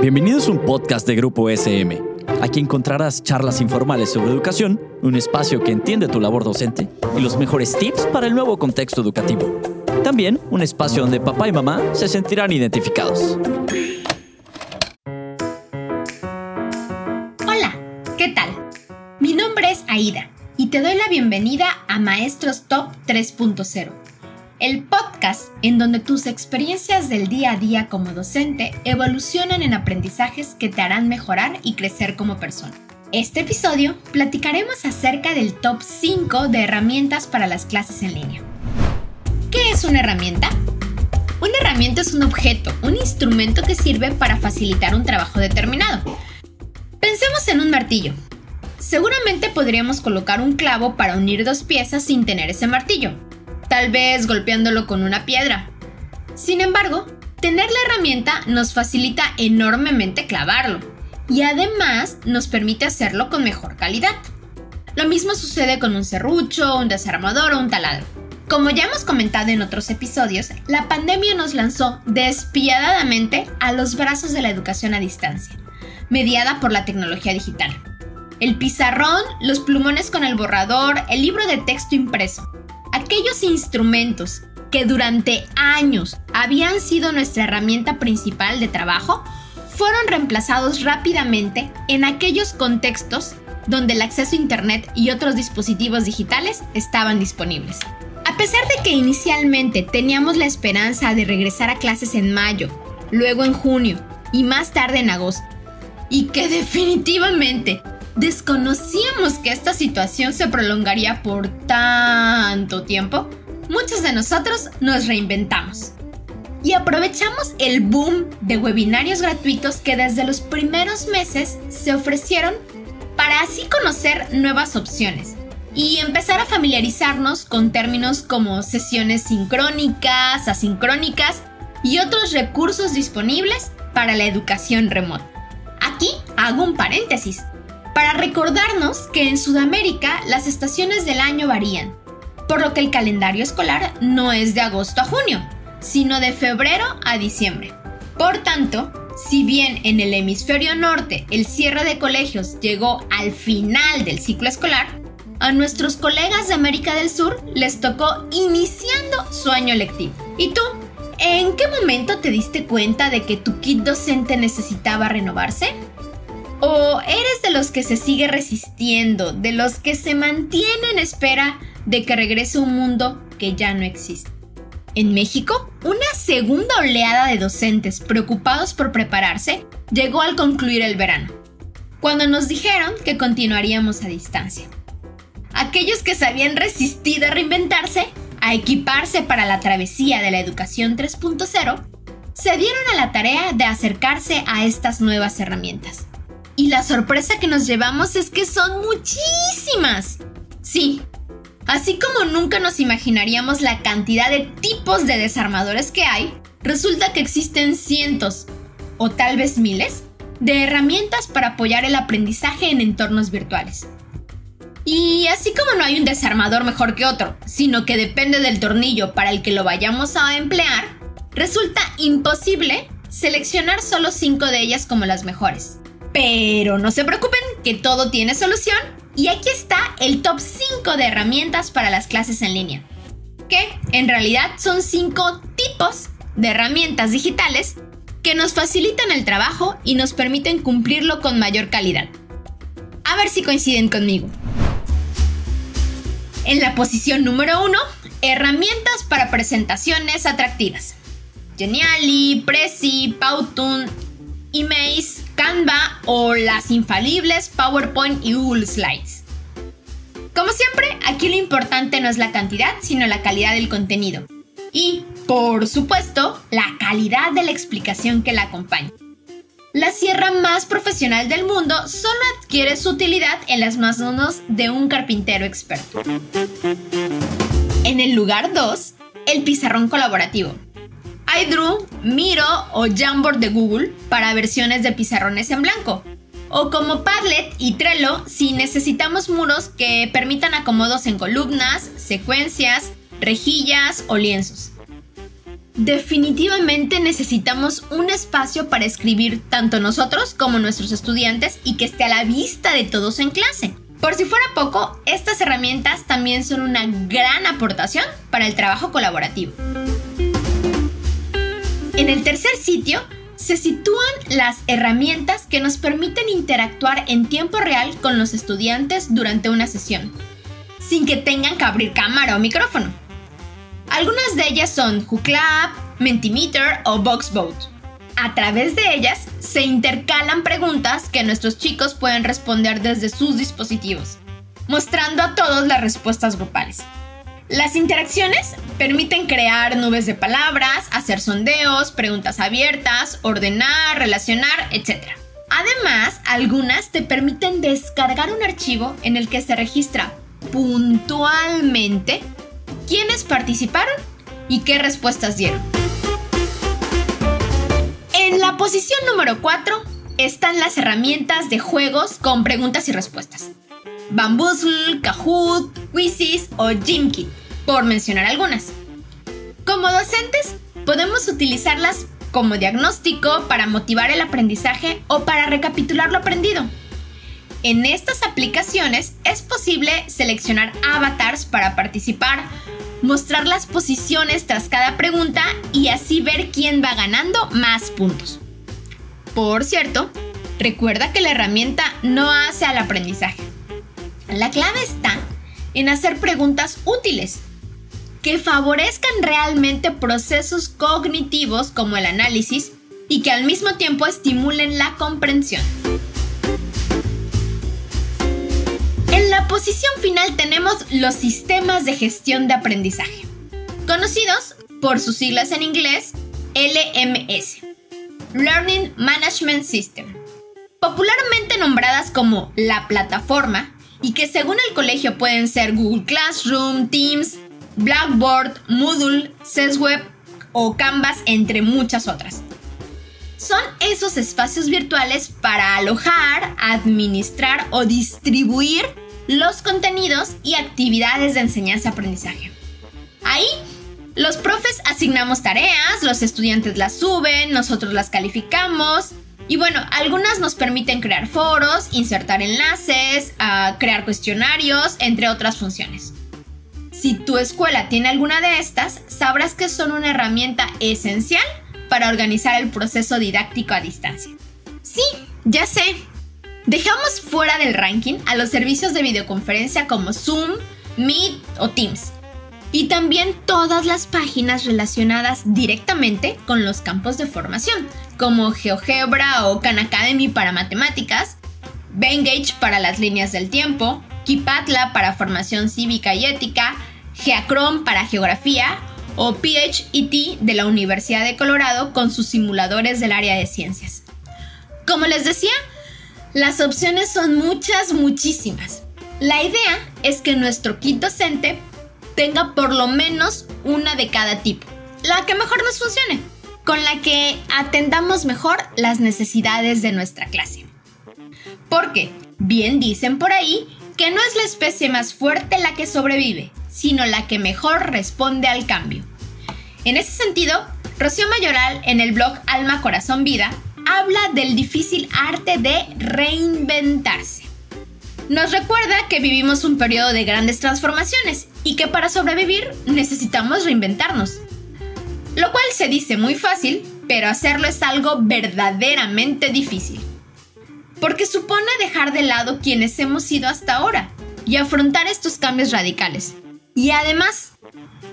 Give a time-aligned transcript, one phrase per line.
[0.00, 2.02] Bienvenidos a un podcast de Grupo SM.
[2.40, 7.36] Aquí encontrarás charlas informales sobre educación, un espacio que entiende tu labor docente y los
[7.36, 9.60] mejores tips para el nuevo contexto educativo.
[10.02, 13.38] También un espacio donde papá y mamá se sentirán identificados.
[17.46, 17.74] Hola,
[18.18, 18.50] ¿qué tal?
[19.20, 24.01] Mi nombre es Aida y te doy la bienvenida a Maestros Top 3.0
[24.62, 30.54] el podcast en donde tus experiencias del día a día como docente evolucionan en aprendizajes
[30.56, 32.72] que te harán mejorar y crecer como persona.
[33.10, 38.42] Este episodio platicaremos acerca del top 5 de herramientas para las clases en línea.
[39.50, 40.48] ¿Qué es una herramienta?
[41.40, 46.04] Una herramienta es un objeto, un instrumento que sirve para facilitar un trabajo determinado.
[47.00, 48.14] Pensemos en un martillo.
[48.78, 53.12] Seguramente podríamos colocar un clavo para unir dos piezas sin tener ese martillo
[53.72, 55.70] tal vez golpeándolo con una piedra.
[56.34, 57.06] Sin embargo,
[57.40, 60.78] tener la herramienta nos facilita enormemente clavarlo
[61.26, 64.14] y además nos permite hacerlo con mejor calidad.
[64.94, 68.04] Lo mismo sucede con un serrucho, un desarmador o un taladro.
[68.46, 74.34] Como ya hemos comentado en otros episodios, la pandemia nos lanzó despiadadamente a los brazos
[74.34, 75.56] de la educación a distancia,
[76.10, 77.74] mediada por la tecnología digital.
[78.38, 82.52] El pizarrón, los plumones con el borrador, el libro de texto impreso,
[83.12, 89.22] aquellos instrumentos que durante años habían sido nuestra herramienta principal de trabajo,
[89.68, 93.34] fueron reemplazados rápidamente en aquellos contextos
[93.66, 97.80] donde el acceso a Internet y otros dispositivos digitales estaban disponibles.
[98.24, 102.70] A pesar de que inicialmente teníamos la esperanza de regresar a clases en mayo,
[103.10, 103.98] luego en junio
[104.32, 105.44] y más tarde en agosto,
[106.08, 107.82] y que definitivamente
[108.16, 113.28] desconocíamos que esta situación se prolongaría por tanto tiempo,
[113.68, 115.92] muchos de nosotros nos reinventamos.
[116.64, 122.54] Y aprovechamos el boom de webinarios gratuitos que desde los primeros meses se ofrecieron
[123.16, 125.34] para así conocer nuevas opciones
[125.74, 131.42] y empezar a familiarizarnos con términos como sesiones sincrónicas, asincrónicas
[131.82, 135.26] y otros recursos disponibles para la educación remota.
[135.80, 137.42] Aquí hago un paréntesis
[137.94, 141.94] para recordarnos que en Sudamérica las estaciones del año varían,
[142.48, 145.42] por lo que el calendario escolar no es de agosto a junio,
[145.80, 147.74] sino de febrero a diciembre.
[148.18, 148.92] Por tanto,
[149.28, 154.48] si bien en el hemisferio norte el cierre de colegios llegó al final del ciclo
[154.48, 154.86] escolar,
[155.40, 160.12] a nuestros colegas de América del Sur les tocó iniciando su año lectivo.
[160.38, 160.60] ¿Y tú?
[161.18, 165.74] ¿En qué momento te diste cuenta de que tu kit docente necesitaba renovarse?
[166.64, 171.58] ¿O eres de los que se sigue resistiendo, de los que se mantiene en espera
[171.86, 174.30] de que regrese un mundo que ya no existe?
[174.94, 181.32] En México, una segunda oleada de docentes preocupados por prepararse llegó al concluir el verano,
[182.00, 184.68] cuando nos dijeron que continuaríamos a distancia.
[185.54, 188.06] Aquellos que se habían resistido a reinventarse,
[188.40, 191.82] a equiparse para la travesía de la educación 3.0,
[192.34, 196.06] se dieron a la tarea de acercarse a estas nuevas herramientas.
[196.56, 200.18] Y la sorpresa que nos llevamos es que son muchísimas.
[200.60, 201.02] Sí,
[201.66, 207.20] así como nunca nos imaginaríamos la cantidad de tipos de desarmadores que hay, resulta que
[207.20, 208.46] existen cientos,
[208.98, 210.04] o tal vez miles,
[210.40, 213.86] de herramientas para apoyar el aprendizaje en entornos virtuales.
[214.84, 219.14] Y así como no hay un desarmador mejor que otro, sino que depende del tornillo
[219.14, 220.98] para el que lo vayamos a emplear,
[221.30, 225.78] resulta imposible seleccionar solo 5 de ellas como las mejores.
[226.12, 228.76] Pero no se preocupen, que todo tiene solución.
[229.16, 232.82] Y aquí está el top 5 de herramientas para las clases en línea.
[233.48, 237.76] Que en realidad son 5 tipos de herramientas digitales
[238.22, 242.08] que nos facilitan el trabajo y nos permiten cumplirlo con mayor calidad.
[243.04, 244.28] A ver si coinciden conmigo.
[246.44, 247.78] En la posición número 1,
[248.22, 250.94] herramientas para presentaciones atractivas.
[251.58, 253.90] Geniali, Prezi, Powtoon,
[254.52, 259.24] Emaze, Canva o las infalibles PowerPoint y Google Slides.
[260.34, 264.26] Como siempre, aquí lo importante no es la cantidad, sino la calidad del contenido.
[264.72, 268.90] Y, por supuesto, la calidad de la explicación que la acompaña.
[269.72, 274.88] La sierra más profesional del mundo solo adquiere su utilidad en las manos de un
[274.88, 276.02] carpintero experto.
[277.84, 278.94] En el lugar 2,
[279.26, 280.54] el pizarrón colaborativo
[281.40, 286.02] iDrew, Miro o Jamboard de Google para versiones de pizarrones en blanco.
[286.48, 292.90] O como Padlet y Trello si necesitamos muros que permitan acomodos en columnas, secuencias,
[293.20, 294.70] rejillas o lienzos.
[295.74, 302.08] definitivamente necesitamos un espacio para escribir tanto nosotros como nuestros estudiantes y que esté a
[302.08, 303.74] la vista de todos en clase.
[303.98, 309.52] Por si fuera poco, estas herramientas también son una gran aportación para el trabajo colaborativo.
[312.02, 313.00] En el tercer sitio
[313.36, 319.50] se sitúan las herramientas que nos permiten interactuar en tiempo real con los estudiantes durante
[319.50, 320.12] una sesión,
[320.80, 322.92] sin que tengan que abrir cámara o micrófono.
[323.88, 325.70] Algunas de ellas son Hooclab,
[326.00, 327.66] Mentimeter o VoxVote.
[328.16, 334.18] A través de ellas se intercalan preguntas que nuestros chicos pueden responder desde sus dispositivos,
[334.66, 336.82] mostrando a todos las respuestas grupales.
[337.52, 345.04] Las interacciones permiten crear nubes de palabras, hacer sondeos, preguntas abiertas, ordenar, relacionar, etc.
[345.50, 350.14] Además, algunas te permiten descargar un archivo en el que se registra
[350.50, 352.22] puntualmente
[352.88, 353.96] quiénes participaron
[354.48, 355.60] y qué respuestas dieron.
[358.14, 359.82] En la posición número 4
[360.16, 363.50] están las herramientas de juegos con preguntas y respuestas.
[364.08, 367.28] Bamboozle, Kahoot, Quizzes o Jimkit,
[367.66, 368.72] por mencionar algunas.
[369.64, 376.64] Como docentes, podemos utilizarlas como diagnóstico para motivar el aprendizaje o para recapitular lo aprendido.
[377.62, 382.42] En estas aplicaciones es posible seleccionar avatars para participar,
[383.02, 388.40] mostrar las posiciones tras cada pregunta y así ver quién va ganando más puntos.
[389.34, 390.10] Por cierto,
[390.58, 393.42] recuerda que la herramienta no hace al aprendizaje.
[394.28, 395.16] La clave está
[395.74, 397.40] en hacer preguntas útiles
[398.22, 402.70] que favorezcan realmente procesos cognitivos como el análisis
[403.08, 405.62] y que al mismo tiempo estimulen la comprensión.
[409.10, 413.26] En la posición final tenemos los sistemas de gestión de aprendizaje,
[413.88, 416.12] conocidos por sus siglas en inglés
[416.54, 417.58] LMS,
[418.34, 420.06] Learning Management System,
[420.80, 427.38] popularmente nombradas como la plataforma y que según el colegio pueden ser Google Classroom, Teams,
[427.76, 430.02] Blackboard, Moodle, SESWeb
[430.52, 432.42] o Canvas, entre muchas otras.
[433.36, 438.84] Son esos espacios virtuales para alojar, administrar o distribuir
[439.26, 442.52] los contenidos y actividades de enseñanza-aprendizaje.
[443.24, 443.46] Ahí,
[444.14, 449.10] los profes asignamos tareas, los estudiantes las suben, nosotros las calificamos.
[449.48, 456.12] Y bueno, algunas nos permiten crear foros, insertar enlaces, ah, crear cuestionarios, entre otras funciones.
[457.02, 461.42] Si tu escuela tiene alguna de estas, sabrás que son una herramienta esencial
[461.88, 464.30] para organizar el proceso didáctico a distancia.
[464.82, 465.02] Sí,
[465.44, 465.96] ya sé,
[466.64, 470.52] Dejamos fuera del ranking a los servicios de videoconferencia como Zoom,
[470.96, 472.12] Meet o Teams.
[472.70, 479.58] Y también todas las páginas relacionadas directamente con los campos de formación, como GeoGebra o
[479.58, 481.36] Khan Academy para matemáticas,
[481.94, 486.76] Bengage para las líneas del tiempo, Kipatla para formación cívica y ética,
[487.14, 488.78] Geacrom para geografía
[489.16, 494.02] o PHET de la Universidad de Colorado con sus simuladores del área de ciencias.
[494.86, 495.52] Como les decía,
[496.32, 498.82] las opciones son muchas, muchísimas.
[499.20, 501.58] La idea es que nuestro kit docente
[502.16, 504.66] tenga por lo menos una de cada tipo,
[505.02, 506.20] la que mejor nos funcione,
[506.64, 510.66] con la que atendamos mejor las necesidades de nuestra clase.
[511.68, 516.50] Porque, bien dicen por ahí, que no es la especie más fuerte la que sobrevive,
[516.72, 519.04] sino la que mejor responde al cambio.
[519.84, 520.66] En ese sentido,
[520.98, 523.50] Rocío Mayoral en el blog Alma Corazón Vida
[523.86, 527.42] habla del difícil arte de reinventarse.
[528.28, 534.38] Nos recuerda que vivimos un periodo de grandes transformaciones y que para sobrevivir necesitamos reinventarnos.
[535.36, 540.00] Lo cual se dice muy fácil, pero hacerlo es algo verdaderamente difícil.
[541.00, 544.10] Porque supone dejar de lado quienes hemos sido hasta ahora
[544.46, 546.34] y afrontar estos cambios radicales.
[546.74, 547.52] Y además,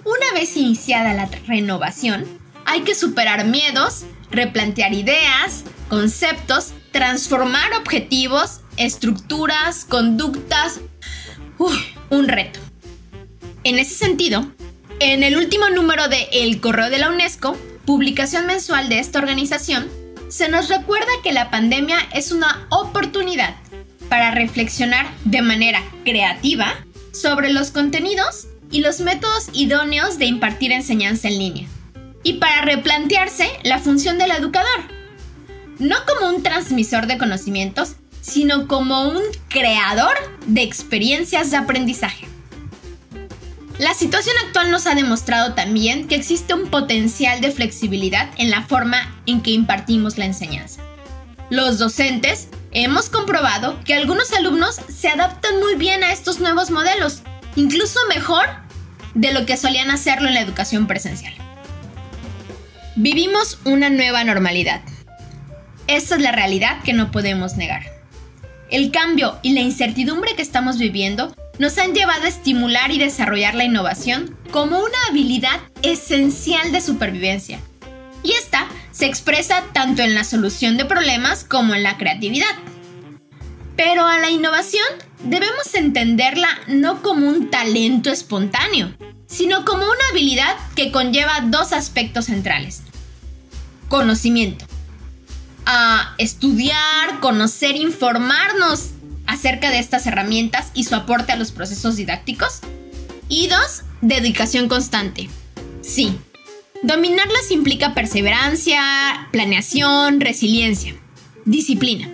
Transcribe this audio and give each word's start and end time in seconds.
una 0.04 0.34
vez 0.34 0.58
iniciada 0.58 1.13
la 1.13 1.30
renovación, 1.48 2.25
hay 2.66 2.82
que 2.82 2.96
superar 2.96 3.46
miedos, 3.46 4.06
replantear 4.32 4.94
ideas, 4.94 5.63
conceptos, 5.88 6.74
transformar 6.92 7.74
objetivos, 7.74 8.62
estructuras, 8.78 9.86
conductas. 9.86 10.80
un 12.10 12.28
reto. 12.28 12.60
En 13.63 13.78
ese 13.78 13.94
sentido, 13.94 14.50
en 15.00 15.24
el 15.24 15.38
último 15.38 15.70
número 15.70 16.08
de 16.08 16.28
El 16.32 16.60
Correo 16.62 16.89
de 16.89 16.98
la 16.98 17.10
UNESCO, 17.10 17.58
publicación 17.86 18.46
mensual 18.46 18.89
de 18.89 19.00
esta 19.00 19.20
organización, 19.20 19.89
se 20.30 20.48
nos 20.48 20.70
recuerda 20.70 21.12
que 21.24 21.34
la 21.34 21.50
pandemia 21.50 22.00
es 22.13 22.32
una 22.32 22.68
oportunidad 22.70 23.56
para 24.10 24.32
reflexionar 24.32 25.08
de 25.25 25.42
manera 25.42 25.82
creativa 26.04 26.74
sobre 27.12 27.51
los 27.51 27.72
contenidos 27.72 28.48
y 28.72 28.82
los 28.82 29.00
métodos 29.00 29.50
idóneos 29.54 30.18
de 30.20 30.25
impartir 30.25 30.72
enseñanza 30.72 31.28
en 31.28 31.39
línea 31.39 31.68
y 32.24 32.34
para 32.34 32.62
replantearse 32.62 33.50
la 33.63 33.80
función 33.80 34.18
del 34.18 34.32
educador, 34.32 34.82
no 35.80 35.96
como 36.06 36.36
un 36.36 36.44
transmisor 36.44 37.08
de 37.08 37.18
conocimientos, 37.18 37.96
sino 38.22 38.68
como 38.68 39.10
un 39.10 39.22
creador 39.48 40.16
de 40.46 40.62
experiencias 40.62 41.51
de 41.51 41.58
aprendizaje. 41.58 42.28
La 43.78 43.94
situación 43.94 44.36
actual 44.46 44.72
nos 44.72 44.88
ha 44.88 44.96
demostrado 44.96 45.54
también 45.54 46.08
que 46.08 46.16
existe 46.16 46.54
un 46.54 46.70
potencial 46.70 47.39
de 47.39 47.51
flexibilidad 47.51 48.30
en 48.38 48.51
la 48.51 48.63
forma 48.63 49.22
en 49.25 49.42
que 49.42 49.51
impartimos 49.51 50.18
la 50.18 50.25
enseñanza. 50.25 50.82
Los 51.50 51.80
docentes 51.80 52.50
hemos 52.71 53.09
comprobado 53.09 53.79
que 53.83 53.93
algunos 53.93 54.31
alumnos 54.33 54.75
se 54.89 55.09
adaptan 55.09 55.59
muy 55.59 55.75
bien 55.75 56.03
a 56.03 56.11
estos 56.11 56.39
nuevos 56.39 56.71
modelos, 56.71 57.21
incluso 57.55 57.99
mejor 58.07 58.45
de 59.15 59.33
lo 59.33 59.45
que 59.45 59.57
solían 59.57 59.91
hacerlo 59.91 60.27
en 60.27 60.35
la 60.35 60.41
educación 60.41 60.88
presencial. 60.88 61.33
Vivimos 62.95 63.59
una 63.65 63.89
nueva 63.89 64.23
normalidad. 64.23 64.81
Esta 65.88 66.15
es 66.15 66.21
la 66.21 66.31
realidad 66.31 66.83
que 66.83 66.93
no 66.93 67.11
podemos 67.11 67.55
negar. 67.55 67.83
El 68.69 68.91
cambio 68.91 69.39
y 69.41 69.53
la 69.53 69.61
incertidumbre 69.61 70.35
que 70.35 70.43
estamos 70.43 70.77
viviendo 70.77 71.35
nos 71.57 71.77
han 71.77 71.93
llevado 71.93 72.25
a 72.25 72.29
estimular 72.29 72.91
y 72.91 72.99
desarrollar 72.99 73.55
la 73.55 73.63
innovación 73.63 74.38
como 74.51 74.79
una 74.79 74.97
habilidad 75.09 75.59
esencial 75.81 76.71
de 76.71 76.81
supervivencia. 76.81 77.59
Y 78.23 78.33
esta 78.33 78.67
se 79.00 79.06
expresa 79.06 79.63
tanto 79.72 80.01
en 80.01 80.13
la 80.13 80.25
solución 80.25 80.75
de 80.75 80.84
problemas 80.84 81.46
como 81.46 81.74
en 81.74 81.84
la 81.84 81.98
creatividad. 81.98 82.53
Pero 83.77 84.06
a 84.06 84.20
la 84.20 84.29
innovación 84.29 84.86
debemos 85.24 85.74
entenderla 85.74 86.50
no 86.68 87.01
como 87.01 87.29
un 87.29 87.50
talento 87.50 88.10
espontáneo, 88.10 88.94
sino 89.25 89.63
como 89.63 89.84
una 89.84 90.10
habilidad 90.12 90.53
que 90.75 90.91
conlleva 90.91 91.46
dos 91.46 91.72
aspectos 91.72 92.25
centrales. 92.25 92.82
Conocimiento. 93.88 94.65
A 95.65 96.13
estudiar, 96.18 97.22
conocer, 97.22 97.77
informarnos 97.77 98.89
acerca 99.27 99.72
de 99.72 99.79
estas 99.79 100.08
herramientas 100.08 100.72
y 100.74 100.84
su 100.84 100.96
aporte 100.96 101.32
a 101.32 101.38
los 101.38 101.53
procesos 101.53 101.96
didácticos. 101.96 102.60
Y 103.29 103.48
dos, 103.48 103.84
dedicación 104.01 104.68
constante. 104.68 105.29
Sí, 105.82 106.20
dominarlas 106.83 107.51
implica 107.51 107.93
perseverancia, 107.93 109.27
planeación, 109.31 110.21
resiliencia, 110.21 110.95
disciplina. 111.45 112.09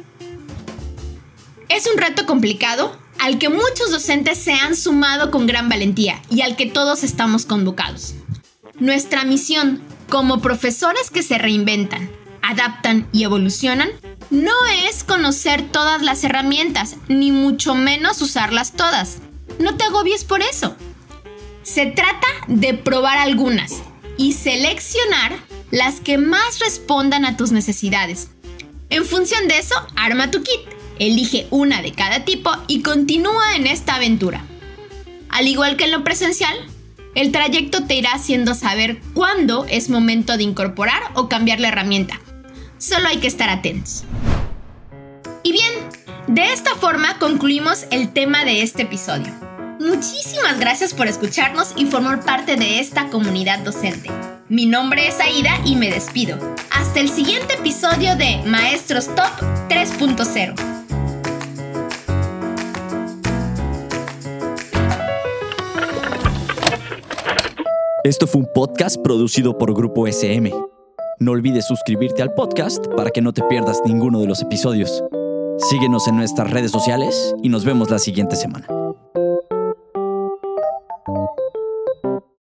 Es 1.69 1.87
un 1.91 1.97
reto 1.97 2.25
complicado 2.25 2.97
al 3.19 3.37
que 3.37 3.49
muchos 3.49 3.91
docentes 3.91 4.37
se 4.37 4.53
han 4.53 4.75
sumado 4.75 5.31
con 5.31 5.47
gran 5.47 5.69
valentía 5.69 6.21
y 6.29 6.41
al 6.41 6.55
que 6.55 6.65
todos 6.65 7.03
estamos 7.03 7.45
convocados. 7.45 8.15
Nuestra 8.79 9.23
misión, 9.23 9.81
como 10.09 10.41
profesores 10.41 11.09
que 11.09 11.23
se 11.23 11.37
reinventan, 11.37 12.09
adaptan 12.41 13.07
y 13.11 13.23
evolucionan, 13.23 13.89
no 14.29 14.53
es 14.87 15.03
conocer 15.03 15.71
todas 15.71 16.01
las 16.01 16.23
herramientas, 16.23 16.95
ni 17.07 17.31
mucho 17.31 17.75
menos 17.75 18.21
usarlas 18.21 18.73
todas. 18.73 19.19
No 19.59 19.75
te 19.75 19.85
agobies 19.85 20.23
por 20.23 20.41
eso. 20.41 20.75
Se 21.63 21.85
trata 21.85 22.27
de 22.47 22.73
probar 22.73 23.17
algunas 23.17 23.81
y 24.17 24.33
seleccionar 24.33 25.37
las 25.71 25.99
que 25.99 26.17
más 26.17 26.59
respondan 26.59 27.25
a 27.25 27.37
tus 27.37 27.51
necesidades. 27.51 28.29
En 28.89 29.05
función 29.05 29.47
de 29.47 29.59
eso, 29.59 29.75
arma 29.95 30.31
tu 30.31 30.43
kit, 30.43 30.61
elige 30.99 31.47
una 31.49 31.81
de 31.81 31.91
cada 31.91 32.25
tipo 32.25 32.51
y 32.67 32.81
continúa 32.81 33.55
en 33.55 33.67
esta 33.67 33.95
aventura. 33.95 34.45
Al 35.29 35.47
igual 35.47 35.75
que 35.75 35.85
en 35.85 35.91
lo 35.91 36.03
presencial, 36.03 36.55
el 37.15 37.31
trayecto 37.31 37.85
te 37.85 37.95
irá 37.95 38.13
haciendo 38.13 38.55
saber 38.55 39.01
cuándo 39.13 39.65
es 39.65 39.89
momento 39.89 40.37
de 40.37 40.43
incorporar 40.43 41.01
o 41.15 41.29
cambiar 41.29 41.59
la 41.59 41.69
herramienta 41.69 42.19
Solo 42.77 43.07
hay 43.07 43.17
que 43.17 43.27
estar 43.27 43.49
atentos. 43.49 44.03
Y 45.43 45.51
bien, 45.51 45.71
de 46.27 46.51
esta 46.51 46.75
forma 46.75 47.17
concluimos 47.19 47.85
el 47.89 48.11
tema 48.11 48.43
de 48.43 48.61
este 48.61 48.83
episodio. 48.83 49.33
Muchísimas 49.79 50.59
gracias 50.59 50.93
por 50.93 51.07
escucharnos 51.07 51.73
y 51.75 51.85
formar 51.85 52.23
parte 52.23 52.55
de 52.55 52.79
esta 52.79 53.09
comunidad 53.09 53.59
docente. 53.59 54.09
Mi 54.47 54.65
nombre 54.65 55.07
es 55.07 55.19
Aida 55.19 55.59
y 55.65 55.75
me 55.75 55.89
despido. 55.89 56.37
Hasta 56.71 56.99
el 56.99 57.09
siguiente 57.09 57.55
episodio 57.55 58.15
de 58.15 58.41
Maestros 58.45 59.07
Top 59.07 59.31
3.0. 59.69 60.53
Esto 68.03 68.27
fue 68.27 68.41
un 68.41 68.47
podcast 68.53 68.97
producido 69.01 69.57
por 69.57 69.73
Grupo 69.73 70.07
SM. 70.07 70.53
No 71.19 71.31
olvides 71.31 71.65
suscribirte 71.65 72.21
al 72.21 72.33
podcast 72.33 72.85
para 72.95 73.09
que 73.09 73.21
no 73.21 73.33
te 73.33 73.41
pierdas 73.43 73.81
ninguno 73.83 74.19
de 74.19 74.27
los 74.27 74.41
episodios. 74.41 75.03
Síguenos 75.57 76.07
en 76.07 76.17
nuestras 76.17 76.51
redes 76.51 76.71
sociales 76.71 77.33
y 77.41 77.49
nos 77.49 77.65
vemos 77.65 77.89
la 77.89 77.97
siguiente 77.97 78.35
semana. 78.35 78.67